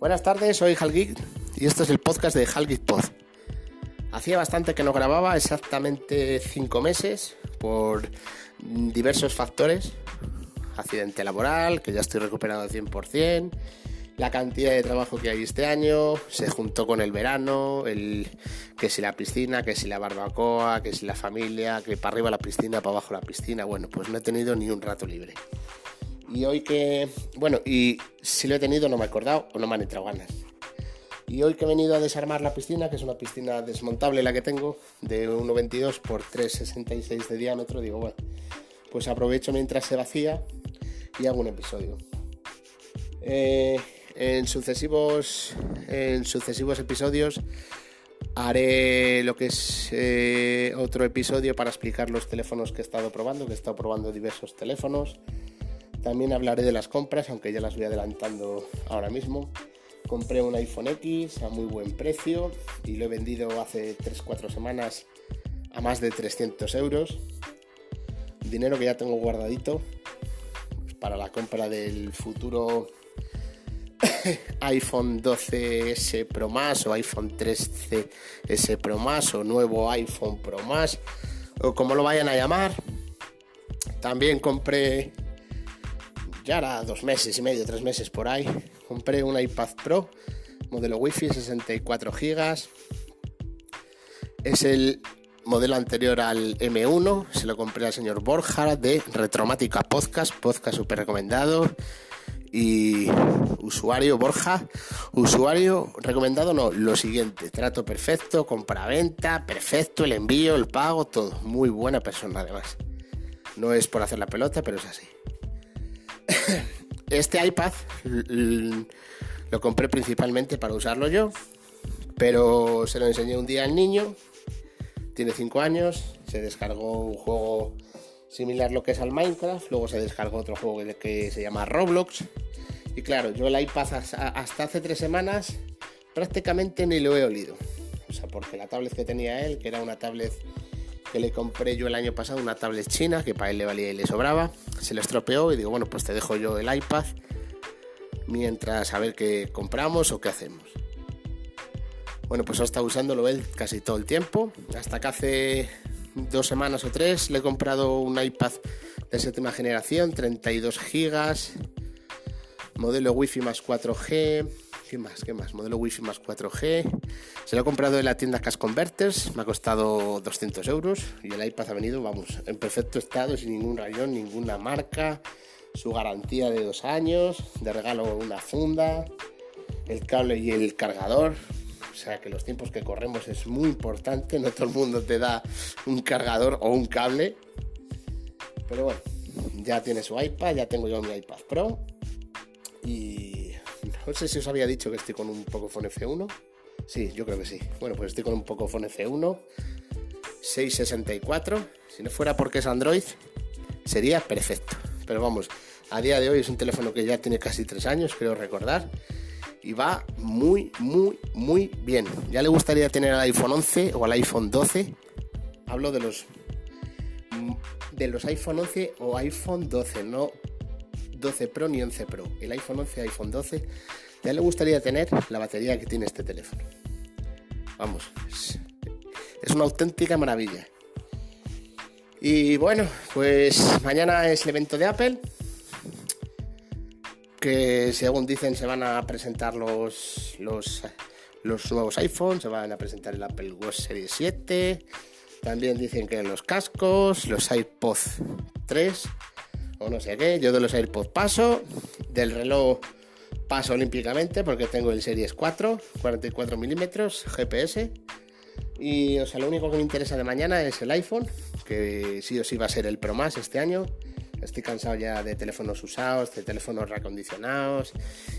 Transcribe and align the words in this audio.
Buenas 0.00 0.22
tardes, 0.22 0.56
soy 0.56 0.74
Halgeek 0.80 1.14
y 1.56 1.66
esto 1.66 1.82
es 1.82 1.90
el 1.90 1.98
podcast 1.98 2.34
de 2.34 2.46
Halgeek 2.46 2.80
Pod. 2.80 3.04
Hacía 4.12 4.38
bastante 4.38 4.74
que 4.74 4.82
no 4.82 4.94
grababa, 4.94 5.36
exactamente 5.36 6.40
5 6.40 6.80
meses, 6.80 7.36
por 7.58 8.08
diversos 8.58 9.34
factores. 9.34 9.92
Accidente 10.78 11.22
laboral, 11.22 11.82
que 11.82 11.92
ya 11.92 12.00
estoy 12.00 12.20
recuperado 12.20 12.62
al 12.62 12.70
100%, 12.70 13.50
la 14.16 14.30
cantidad 14.30 14.70
de 14.70 14.82
trabajo 14.82 15.18
que 15.18 15.28
hay 15.28 15.42
este 15.42 15.66
año, 15.66 16.14
se 16.30 16.48
juntó 16.48 16.86
con 16.86 17.02
el 17.02 17.12
verano, 17.12 17.86
el, 17.86 18.26
que 18.78 18.88
si 18.88 19.02
la 19.02 19.12
piscina, 19.12 19.62
que 19.62 19.76
si 19.76 19.86
la 19.86 19.98
barbacoa, 19.98 20.82
que 20.82 20.94
si 20.94 21.04
la 21.04 21.14
familia, 21.14 21.82
que 21.84 21.98
para 21.98 22.14
arriba 22.14 22.30
la 22.30 22.38
piscina, 22.38 22.80
para 22.80 22.92
abajo 22.92 23.12
la 23.12 23.20
piscina. 23.20 23.66
Bueno, 23.66 23.90
pues 23.90 24.08
no 24.08 24.16
he 24.16 24.22
tenido 24.22 24.56
ni 24.56 24.70
un 24.70 24.80
rato 24.80 25.06
libre. 25.06 25.34
Y 26.32 26.44
hoy 26.44 26.60
que, 26.60 27.08
bueno, 27.36 27.60
y 27.64 27.98
si 28.22 28.46
lo 28.46 28.54
he 28.54 28.58
tenido 28.58 28.88
no 28.88 28.96
me 28.96 29.04
he 29.04 29.08
acordado 29.08 29.48
o 29.52 29.58
no 29.58 29.66
me 29.66 29.74
han 29.74 29.82
entrado 29.82 30.04
ganas. 30.04 30.28
Y 31.26 31.42
hoy 31.42 31.54
que 31.54 31.64
he 31.64 31.68
venido 31.68 31.94
a 31.94 32.00
desarmar 32.00 32.40
la 32.40 32.54
piscina, 32.54 32.90
que 32.90 32.96
es 32.96 33.02
una 33.02 33.16
piscina 33.16 33.62
desmontable 33.62 34.22
la 34.22 34.32
que 34.32 34.42
tengo, 34.42 34.78
de 35.00 35.28
1,22 35.28 36.00
por 36.00 36.22
3,66 36.22 37.28
de 37.28 37.36
diámetro, 37.36 37.80
digo, 37.80 37.98
bueno, 37.98 38.16
pues 38.90 39.06
aprovecho 39.08 39.52
mientras 39.52 39.84
se 39.84 39.96
vacía 39.96 40.42
y 41.18 41.26
hago 41.26 41.40
un 41.40 41.48
episodio. 41.48 41.96
Eh, 43.22 43.78
en, 44.16 44.46
sucesivos, 44.46 45.54
en 45.88 46.24
sucesivos 46.24 46.78
episodios 46.78 47.40
haré 48.34 49.22
lo 49.24 49.36
que 49.36 49.46
es 49.46 49.88
eh, 49.92 50.72
otro 50.76 51.04
episodio 51.04 51.54
para 51.54 51.70
explicar 51.70 52.10
los 52.10 52.28
teléfonos 52.28 52.72
que 52.72 52.82
he 52.82 52.84
estado 52.84 53.10
probando, 53.10 53.46
que 53.46 53.52
he 53.52 53.54
estado 53.54 53.76
probando 53.76 54.12
diversos 54.12 54.56
teléfonos 54.56 55.20
también 56.02 56.32
hablaré 56.32 56.62
de 56.62 56.72
las 56.72 56.88
compras, 56.88 57.30
aunque 57.30 57.52
ya 57.52 57.60
las 57.60 57.76
voy 57.76 57.84
adelantando 57.84 58.68
ahora 58.88 59.10
mismo. 59.10 59.50
Compré 60.08 60.42
un 60.42 60.54
iPhone 60.56 60.88
X 60.88 61.42
a 61.42 61.48
muy 61.48 61.66
buen 61.66 61.92
precio 61.92 62.50
y 62.84 62.96
lo 62.96 63.04
he 63.04 63.08
vendido 63.08 63.60
hace 63.60 63.96
3-4 63.96 64.50
semanas 64.50 65.06
a 65.72 65.80
más 65.80 66.00
de 66.00 66.10
300 66.10 66.74
euros. 66.74 67.18
Dinero 68.40 68.78
que 68.78 68.86
ya 68.86 68.96
tengo 68.96 69.14
guardadito 69.16 69.80
para 70.98 71.16
la 71.16 71.30
compra 71.30 71.68
del 71.68 72.12
futuro 72.12 72.88
iPhone 74.60 75.22
12S 75.22 76.26
Pro 76.26 76.48
Más 76.48 76.86
o 76.86 76.92
iPhone 76.92 77.36
13S 77.36 78.78
Pro 78.78 78.98
Más 78.98 79.34
o 79.34 79.44
nuevo 79.44 79.90
iPhone 79.90 80.38
Pro 80.38 80.58
Más 80.60 80.98
o 81.62 81.74
como 81.74 81.94
lo 81.94 82.02
vayan 82.02 82.28
a 82.28 82.34
llamar. 82.34 82.72
También 84.00 84.38
compré 84.38 85.12
ya 86.44 86.58
era 86.58 86.82
dos 86.82 87.02
meses 87.04 87.36
y 87.38 87.42
medio, 87.42 87.64
tres 87.64 87.82
meses 87.82 88.10
por 88.10 88.28
ahí, 88.28 88.46
compré 88.88 89.22
un 89.22 89.38
iPad 89.38 89.68
Pro, 89.82 90.10
modelo 90.70 90.96
Wi-Fi, 90.98 91.28
64 91.30 92.12
GB. 92.12 92.58
Es 94.44 94.62
el 94.62 95.02
modelo 95.44 95.74
anterior 95.76 96.20
al 96.20 96.56
M1, 96.58 97.26
se 97.32 97.46
lo 97.46 97.56
compré 97.56 97.86
al 97.86 97.92
señor 97.92 98.22
Borja 98.22 98.76
de 98.76 99.02
Retromática 99.12 99.80
Podcast, 99.80 100.34
podcast 100.34 100.76
súper 100.76 100.98
recomendado. 100.98 101.70
Y 102.52 103.08
usuario 103.60 104.18
Borja, 104.18 104.66
usuario 105.12 105.92
recomendado 105.98 106.52
no, 106.52 106.72
lo 106.72 106.96
siguiente, 106.96 107.48
trato 107.50 107.84
perfecto, 107.84 108.44
compra-venta, 108.44 109.46
perfecto, 109.46 110.04
el 110.04 110.12
envío, 110.12 110.56
el 110.56 110.66
pago, 110.66 111.06
todo. 111.06 111.38
Muy 111.42 111.68
buena 111.68 112.00
persona 112.00 112.40
además. 112.40 112.76
No 113.56 113.72
es 113.72 113.86
por 113.86 114.02
hacer 114.02 114.18
la 114.18 114.26
pelota, 114.26 114.62
pero 114.62 114.78
es 114.78 114.84
así. 114.84 115.06
Este 117.10 117.44
iPad 117.44 117.72
lo 119.50 119.60
compré 119.60 119.88
principalmente 119.88 120.58
para 120.58 120.74
usarlo 120.74 121.08
yo, 121.08 121.32
pero 122.16 122.86
se 122.86 123.00
lo 123.00 123.06
enseñé 123.08 123.36
un 123.36 123.46
día 123.46 123.64
al 123.64 123.74
niño, 123.74 124.14
tiene 125.14 125.32
5 125.32 125.60
años, 125.60 126.14
se 126.28 126.40
descargó 126.40 127.00
un 127.00 127.14
juego 127.14 127.76
similar 128.28 128.70
lo 128.70 128.84
que 128.84 128.92
es 128.92 129.00
al 129.00 129.10
Minecraft, 129.10 129.70
luego 129.70 129.88
se 129.88 130.00
descargó 130.00 130.38
otro 130.38 130.54
juego 130.54 130.82
que 131.00 131.32
se 131.32 131.42
llama 131.42 131.64
Roblox, 131.64 132.24
y 132.94 133.02
claro, 133.02 133.32
yo 133.32 133.48
el 133.48 133.60
iPad 133.60 133.92
hasta 133.92 134.64
hace 134.64 134.80
3 134.80 134.96
semanas 134.96 135.56
prácticamente 136.14 136.86
ni 136.86 137.00
lo 137.00 137.16
he 137.16 137.24
olido, 137.24 137.56
o 138.08 138.12
sea, 138.12 138.28
porque 138.28 138.56
la 138.56 138.68
tablet 138.68 138.94
que 138.94 139.04
tenía 139.04 139.44
él, 139.44 139.58
que 139.58 139.66
era 139.66 139.82
una 139.82 139.98
tablet 139.98 140.32
que 141.12 141.20
le 141.20 141.32
compré 141.32 141.76
yo 141.76 141.86
el 141.86 141.94
año 141.94 142.14
pasado 142.14 142.40
una 142.40 142.54
tablet 142.54 142.86
china 142.86 143.24
que 143.24 143.34
para 143.34 143.50
él 143.50 143.58
le 143.58 143.66
valía 143.66 143.90
y 143.90 143.94
le 143.94 144.06
sobraba. 144.06 144.50
Se 144.80 144.94
le 144.94 145.00
estropeó 145.00 145.52
y 145.52 145.56
digo, 145.56 145.70
bueno, 145.70 145.86
pues 145.86 146.04
te 146.04 146.14
dejo 146.14 146.36
yo 146.36 146.58
el 146.58 146.72
iPad 146.74 147.04
mientras 148.26 148.94
a 148.94 148.98
ver 148.98 149.14
qué 149.14 149.48
compramos 149.52 150.12
o 150.12 150.20
qué 150.20 150.28
hacemos. 150.28 150.62
Bueno, 152.28 152.44
pues 152.44 152.60
ha 152.60 152.64
estado 152.64 152.86
usándolo 152.86 153.26
él 153.26 153.44
casi 153.56 153.80
todo 153.80 153.96
el 153.96 154.04
tiempo. 154.04 154.52
Hasta 154.76 155.00
que 155.00 155.08
hace 155.08 155.68
dos 156.14 156.46
semanas 156.46 156.84
o 156.84 156.90
tres 156.90 157.30
le 157.30 157.38
he 157.38 157.42
comprado 157.42 157.98
un 157.98 158.22
iPad 158.22 158.52
de 159.10 159.18
séptima 159.18 159.50
generación, 159.50 160.12
32 160.12 160.78
GB, 160.78 161.36
modelo 162.76 163.12
Wi-Fi 163.12 163.40
más 163.40 163.64
4G 163.64 164.48
¿Qué 164.90 164.98
más? 164.98 165.22
¿Qué 165.22 165.32
más? 165.32 165.54
Modelo 165.54 165.76
Wi-Fi 165.76 166.02
más 166.02 166.20
4G. 166.20 166.82
Se 167.44 167.54
lo 167.54 167.62
he 167.62 167.64
comprado 167.64 168.00
en 168.00 168.04
la 168.04 168.16
tienda 168.16 168.40
Cash 168.40 168.56
Converters. 168.56 169.36
Me 169.36 169.42
ha 169.42 169.44
costado 169.44 170.20
200 170.20 170.66
euros. 170.66 170.98
Y 171.22 171.32
el 171.32 171.44
iPad 171.46 171.70
ha 171.70 171.74
venido, 171.74 172.02
vamos, 172.02 172.40
en 172.44 172.56
perfecto 172.56 172.98
estado, 172.98 173.36
sin 173.36 173.52
ningún 173.52 173.76
rayón, 173.76 174.12
ninguna 174.12 174.58
marca. 174.58 175.22
Su 175.74 175.92
garantía 175.92 176.50
de 176.50 176.64
dos 176.64 176.84
años. 176.84 177.36
De 177.60 177.72
regalo 177.72 178.16
una 178.16 178.38
funda. 178.38 179.04
El 179.86 180.04
cable 180.06 180.38
y 180.38 180.50
el 180.50 180.74
cargador. 180.74 181.36
O 181.92 181.94
sea 181.94 182.20
que 182.20 182.28
los 182.28 182.44
tiempos 182.44 182.72
que 182.72 182.82
corremos 182.82 183.28
es 183.28 183.46
muy 183.46 183.68
importante. 183.68 184.40
No 184.40 184.50
todo 184.50 184.64
el 184.64 184.74
mundo 184.74 185.02
te 185.02 185.20
da 185.20 185.40
un 185.86 186.02
cargador 186.02 186.58
o 186.62 186.70
un 186.70 186.86
cable. 186.86 187.36
Pero 188.68 188.86
bueno, 188.86 189.00
ya 189.54 189.84
tiene 189.84 190.02
su 190.02 190.20
iPad. 190.20 190.56
Ya 190.56 190.66
tengo 190.66 190.88
yo 190.88 191.00
mi 191.00 191.14
iPad 191.14 191.38
Pro. 191.48 191.78
Y 192.82 193.19
no 194.10 194.16
sé 194.16 194.26
si 194.26 194.40
os 194.40 194.48
había 194.48 194.66
dicho 194.66 194.90
que 194.90 194.96
estoy 194.96 195.14
con 195.14 195.30
un 195.30 195.44
Pocophone 195.44 195.88
F1. 195.88 196.26
Sí, 196.84 197.12
yo 197.14 197.24
creo 197.24 197.38
que 197.38 197.44
sí. 197.44 197.60
Bueno, 197.78 197.94
pues 197.94 198.08
estoy 198.08 198.24
con 198.24 198.34
un 198.34 198.42
Pocophone 198.42 198.88
F1 198.88 199.38
664. 200.42 201.64
Si 201.96 202.02
no 202.02 202.10
fuera 202.10 202.36
porque 202.36 202.58
es 202.58 202.66
Android, 202.66 203.04
sería 203.84 204.18
perfecto. 204.18 204.76
Pero 205.06 205.22
vamos, 205.22 205.48
a 205.90 206.00
día 206.00 206.18
de 206.18 206.28
hoy 206.28 206.40
es 206.40 206.48
un 206.48 206.56
teléfono 206.56 206.92
que 206.92 207.04
ya 207.04 207.18
tiene 207.18 207.38
casi 207.38 207.64
3 207.64 207.86
años, 207.86 208.16
creo 208.18 208.34
recordar. 208.34 208.90
Y 209.62 209.74
va 209.74 210.04
muy, 210.16 210.72
muy, 210.80 211.20
muy 211.32 211.70
bien. 211.84 212.04
Ya 212.32 212.42
le 212.42 212.48
gustaría 212.48 212.88
tener 212.88 213.12
al 213.12 213.20
iPhone 213.20 213.52
11 213.52 213.92
o 213.94 214.04
al 214.04 214.10
iPhone 214.10 214.50
12. 214.50 214.92
Hablo 215.68 215.92
de 215.92 216.00
los 216.00 216.26
de 217.92 218.08
los 218.08 218.24
iPhone 218.24 218.58
11 218.58 218.94
o 218.98 219.16
iPhone 219.16 219.68
12, 219.68 220.02
no 220.02 220.32
12 221.20 221.48
Pro 221.48 221.68
ni 221.68 221.82
11 221.82 222.06
Pro. 222.06 222.24
El 222.40 222.52
iPhone 222.52 222.80
11, 222.80 223.02
iPhone 223.02 223.30
12, 223.30 223.64
ya 224.22 224.32
le 224.32 224.40
gustaría 224.40 224.80
tener 224.80 225.08
la 225.30 225.38
batería 225.38 225.78
que 225.78 225.86
tiene 225.86 226.06
este 226.06 226.22
teléfono. 226.22 226.62
Vamos, 227.78 228.10
es, 228.28 228.58
una 229.54 229.64
auténtica 229.64 230.16
maravilla. 230.16 230.66
Y 232.20 232.56
bueno, 232.58 232.86
pues 233.14 233.82
mañana 233.82 234.28
es 234.30 234.42
el 234.42 234.50
evento 234.50 234.76
de 234.76 234.84
Apple, 234.84 235.20
que 237.40 237.92
según 237.94 238.26
dicen 238.26 238.54
se 238.54 238.66
van 238.66 238.82
a 238.82 239.06
presentar 239.06 239.54
los, 239.54 240.36
los, 240.38 240.82
los 241.42 241.72
nuevos 241.72 241.96
iPhones, 241.96 242.42
se 242.42 242.48
van 242.48 242.70
a 242.72 242.76
presentar 242.76 243.14
el 243.14 243.22
Apple 243.22 243.52
Watch 243.52 243.80
Series 243.80 244.12
7, 244.12 244.84
también 245.40 245.78
dicen 245.78 246.06
que 246.06 246.22
los 246.22 246.42
cascos, 246.42 247.26
los 247.26 247.50
iPods 247.50 248.16
3 248.66 249.08
o 249.80 249.90
no 249.90 249.98
sé 249.98 250.16
qué. 250.16 250.38
Yo 250.38 250.52
de 250.52 250.60
los 250.60 250.72
AirPods 250.72 251.08
paso, 251.08 251.62
del 252.08 252.30
reloj 252.30 252.78
paso 253.48 253.72
olímpicamente 253.72 254.44
porque 254.44 254.66
tengo 254.66 254.92
el 254.92 255.02
Series 255.02 255.34
4, 255.34 255.80
44 256.00 256.56
milímetros, 256.56 257.24
GPS. 257.26 257.90
Y 258.78 259.18
o 259.18 259.26
sea, 259.26 259.40
lo 259.40 259.48
único 259.48 259.70
que 259.70 259.76
me 259.76 259.82
interesa 259.82 260.16
de 260.16 260.24
mañana 260.24 260.62
es 260.62 260.80
el 260.82 260.90
iPhone, 260.92 261.26
que 261.64 262.20
sí 262.22 262.38
o 262.38 262.44
sí 262.44 262.56
va 262.56 262.66
a 262.66 262.68
ser 262.68 262.86
el 262.86 262.98
Pro 262.98 263.14
Más 263.14 263.36
este 263.36 263.58
año. 263.58 263.86
Estoy 264.40 264.62
cansado 264.62 264.94
ya 264.94 265.22
de 265.22 265.34
teléfonos 265.34 265.82
usados, 265.82 266.34
de 266.34 266.42
teléfonos 266.42 266.88
reacondicionados 266.88 267.92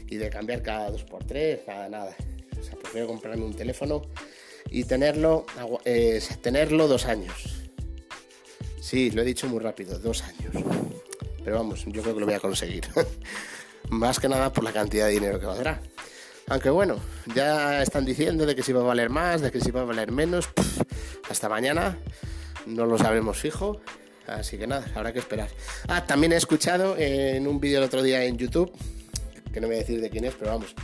y 0.08 0.16
de 0.18 0.30
cambiar 0.30 0.64
cada 0.64 0.90
2x3, 0.92 1.60
nada, 1.68 1.90
nada. 1.90 2.16
O 2.60 2.64
sea, 2.64 2.76
prefiero 2.76 3.08
comprarme 3.08 3.44
un 3.44 3.54
teléfono 3.54 4.02
y 4.70 4.84
tenerlo, 4.86 5.46
eh, 5.86 6.22
tenerlo 6.42 6.88
dos 6.88 7.06
años. 7.06 7.68
Sí, 8.80 9.12
lo 9.12 9.22
he 9.22 9.26
dicho 9.26 9.48
muy 9.48 9.60
rápido, 9.60 10.00
dos 10.00 10.24
años. 10.24 10.81
Pero 11.44 11.58
vamos, 11.58 11.86
yo 11.86 12.02
creo 12.02 12.14
que 12.14 12.20
lo 12.20 12.26
voy 12.26 12.36
a 12.36 12.40
conseguir. 12.40 12.88
Más 13.90 14.20
que 14.20 14.30
nada 14.30 14.52
por 14.54 14.64
la 14.64 14.72
cantidad 14.72 15.08
de 15.08 15.14
dinero 15.14 15.40
que 15.40 15.46
valdrá. 15.46 15.82
Aunque 16.48 16.70
bueno, 16.70 17.00
ya 17.34 17.82
están 17.82 18.06
diciendo 18.06 18.46
de 18.46 18.56
que 18.56 18.64
si 18.64 18.74
va 18.74 18.82
a 18.82 18.84
valer 18.84 19.10
más, 19.10 19.42
de 19.42 19.52
que 19.52 19.62
si 19.62 19.72
va 19.72 19.82
a 19.82 19.86
valer 19.86 20.12
menos. 20.12 20.50
hasta 21.30 21.48
mañana 21.48 21.98
no 22.66 22.86
lo 22.86 22.98
sabremos 22.98 23.38
fijo. 23.38 23.80
Así 24.28 24.58
que 24.58 24.68
nada, 24.68 24.86
habrá 24.96 25.14
que 25.14 25.20
esperar. 25.20 25.50
Ah, 25.88 26.06
también 26.06 26.34
he 26.34 26.36
escuchado 26.36 26.96
en 26.98 27.48
un 27.48 27.60
vídeo 27.60 27.80
el 27.80 27.86
otro 27.86 28.04
día 28.04 28.24
en 28.24 28.38
YouTube, 28.38 28.72
que 29.52 29.60
no 29.60 29.68
voy 29.68 29.78
a 29.78 29.80
decir 29.80 30.00
de 30.00 30.10
quién 30.10 30.26
es, 30.26 30.36
pero 30.36 30.52
vamos, 30.52 30.76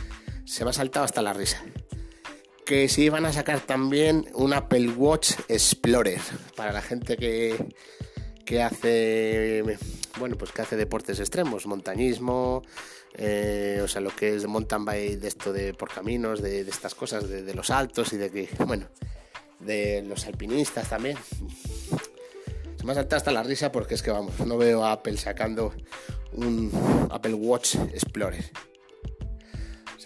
se 0.44 0.64
me 0.64 0.70
ha 0.70 0.72
saltado 0.72 1.04
hasta 1.04 1.22
la 1.22 1.32
risa. 1.32 1.62
Que 2.66 2.88
sí 2.88 3.08
van 3.08 3.24
a 3.24 3.32
sacar 3.32 3.60
también 3.60 4.26
un 4.34 4.52
Apple 4.52 4.88
Watch 4.90 5.32
Explorer 5.48 6.20
para 6.56 6.72
la 6.72 6.82
gente 6.82 7.16
que, 7.16 7.56
que 8.44 8.62
hace 8.62 9.62
bueno 10.18 10.36
pues 10.36 10.52
que 10.52 10.62
hace 10.62 10.76
deportes 10.76 11.20
extremos, 11.20 11.66
montañismo, 11.66 12.62
eh, 13.14 13.80
o 13.82 13.88
sea 13.88 14.00
lo 14.00 14.10
que 14.10 14.34
es 14.34 14.46
mountain 14.46 14.84
bike 14.84 15.18
de 15.18 15.28
esto 15.28 15.52
de 15.52 15.74
por 15.74 15.92
caminos, 15.92 16.42
de, 16.42 16.60
estas 16.60 16.94
cosas, 16.94 17.28
de, 17.28 17.42
de, 17.42 17.54
los 17.54 17.70
altos 17.70 18.12
y 18.12 18.16
de 18.16 18.30
que, 18.30 18.48
bueno, 18.64 18.86
de 19.60 20.02
los 20.02 20.26
alpinistas 20.26 20.88
también. 20.88 21.16
Se 22.76 22.84
me 22.84 22.92
ha 22.92 22.94
saltado 22.94 23.16
hasta 23.16 23.32
la 23.32 23.42
risa 23.42 23.72
porque 23.72 23.94
es 23.94 24.02
que 24.02 24.10
vamos, 24.10 24.38
no 24.40 24.56
veo 24.56 24.84
a 24.84 24.92
Apple 24.92 25.16
sacando 25.16 25.72
un 26.32 26.70
Apple 27.10 27.34
Watch 27.34 27.74
Explorer. 27.74 28.44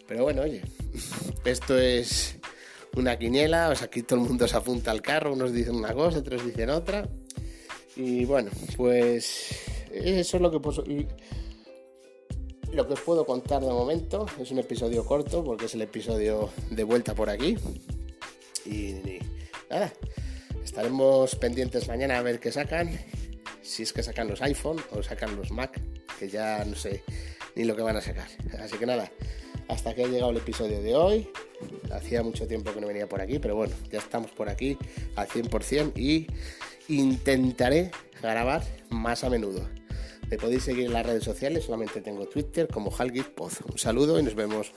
Pero 0.07 0.25
bueno, 0.25 0.43
oye, 0.43 0.63
esto 1.45 1.79
es 1.79 2.37
una 2.97 3.19
quiniela, 3.19 3.71
o 3.71 3.75
sea, 3.75 3.87
aquí 3.87 4.03
todo 4.03 4.21
el 4.21 4.29
mundo 4.29 4.47
se 4.47 4.57
apunta 4.57 4.91
al 4.91 5.01
carro, 5.01 5.33
unos 5.33 5.53
dicen 5.53 5.75
una 5.75 5.95
cosa, 5.95 6.19
otros 6.19 6.45
dicen 6.45 6.71
otra. 6.71 7.09
Y 7.97 8.25
bueno, 8.25 8.51
pues 8.77 9.62
eso 9.93 10.37
es 10.37 10.43
lo 10.43 10.51
que, 10.51 11.07
lo 12.73 12.87
que 12.87 12.93
os 12.93 13.01
puedo 13.01 13.25
contar 13.25 13.63
de 13.63 13.69
momento. 13.69 14.27
Es 14.41 14.51
un 14.51 14.59
episodio 14.59 15.05
corto 15.05 15.45
porque 15.45 15.67
es 15.67 15.75
el 15.75 15.83
episodio 15.83 16.51
de 16.71 16.85
vuelta 16.85 17.15
por 17.15 17.31
aquí. 17.31 17.57
Y, 18.65 19.21
nada, 19.71 19.93
estaremos 20.65 21.35
pendientes 21.37 21.89
mañana 21.89 22.19
a 22.19 22.23
ver 22.23 22.41
qué 22.41 22.53
sacan. 22.53 22.99
Si 23.63 23.83
es 23.83 23.93
que 23.93 24.03
sacan 24.03 24.29
los 24.29 24.43
iPhone 24.43 24.81
o 24.93 25.03
sacan 25.03 25.37
los 25.37 25.51
Mac, 25.51 25.81
que 26.19 26.29
ya 26.29 26.65
no 26.65 26.75
sé 26.75 27.03
ni 27.55 27.65
lo 27.65 27.77
que 27.77 27.83
van 27.83 27.97
a 27.97 28.01
sacar. 28.01 28.29
Así 28.61 28.77
que 28.77 28.87
nada, 28.87 29.11
hasta 29.69 29.95
que 29.95 30.05
ha 30.05 30.09
llegado 30.09 30.31
el 30.31 30.39
episodio 30.39 30.83
de 30.83 30.95
hoy. 30.95 31.29
Hacía 31.93 32.23
mucho 32.23 32.47
tiempo 32.49 32.73
que 32.73 32.81
no 32.81 32.89
venía 32.89 33.09
por 33.09 33.21
aquí, 33.21 33.39
pero 33.39 33.55
bueno, 33.55 33.75
ya 33.91 33.99
estamos 33.99 34.31
por 34.33 34.49
aquí 34.49 34.77
al 35.15 35.29
100% 35.29 35.93
y 35.97 36.27
intentaré 36.89 37.93
grabar 38.21 38.63
más 38.91 39.25
a 39.25 39.31
menudo. 39.31 39.69
Me 40.33 40.39
podéis 40.39 40.63
seguir 40.63 40.87
en 40.87 40.95
las 40.95 41.05
redes 41.05 41.25
sociales, 41.25 41.65
solamente 41.65 42.01
tengo 42.01 42.25
Twitter 42.25 42.67
como 42.67 42.91
HalGeekPod. 42.91 43.53
Un 43.71 43.77
saludo 43.77 44.19
y 44.19 44.23
nos 44.23 44.35
vemos. 44.35 44.73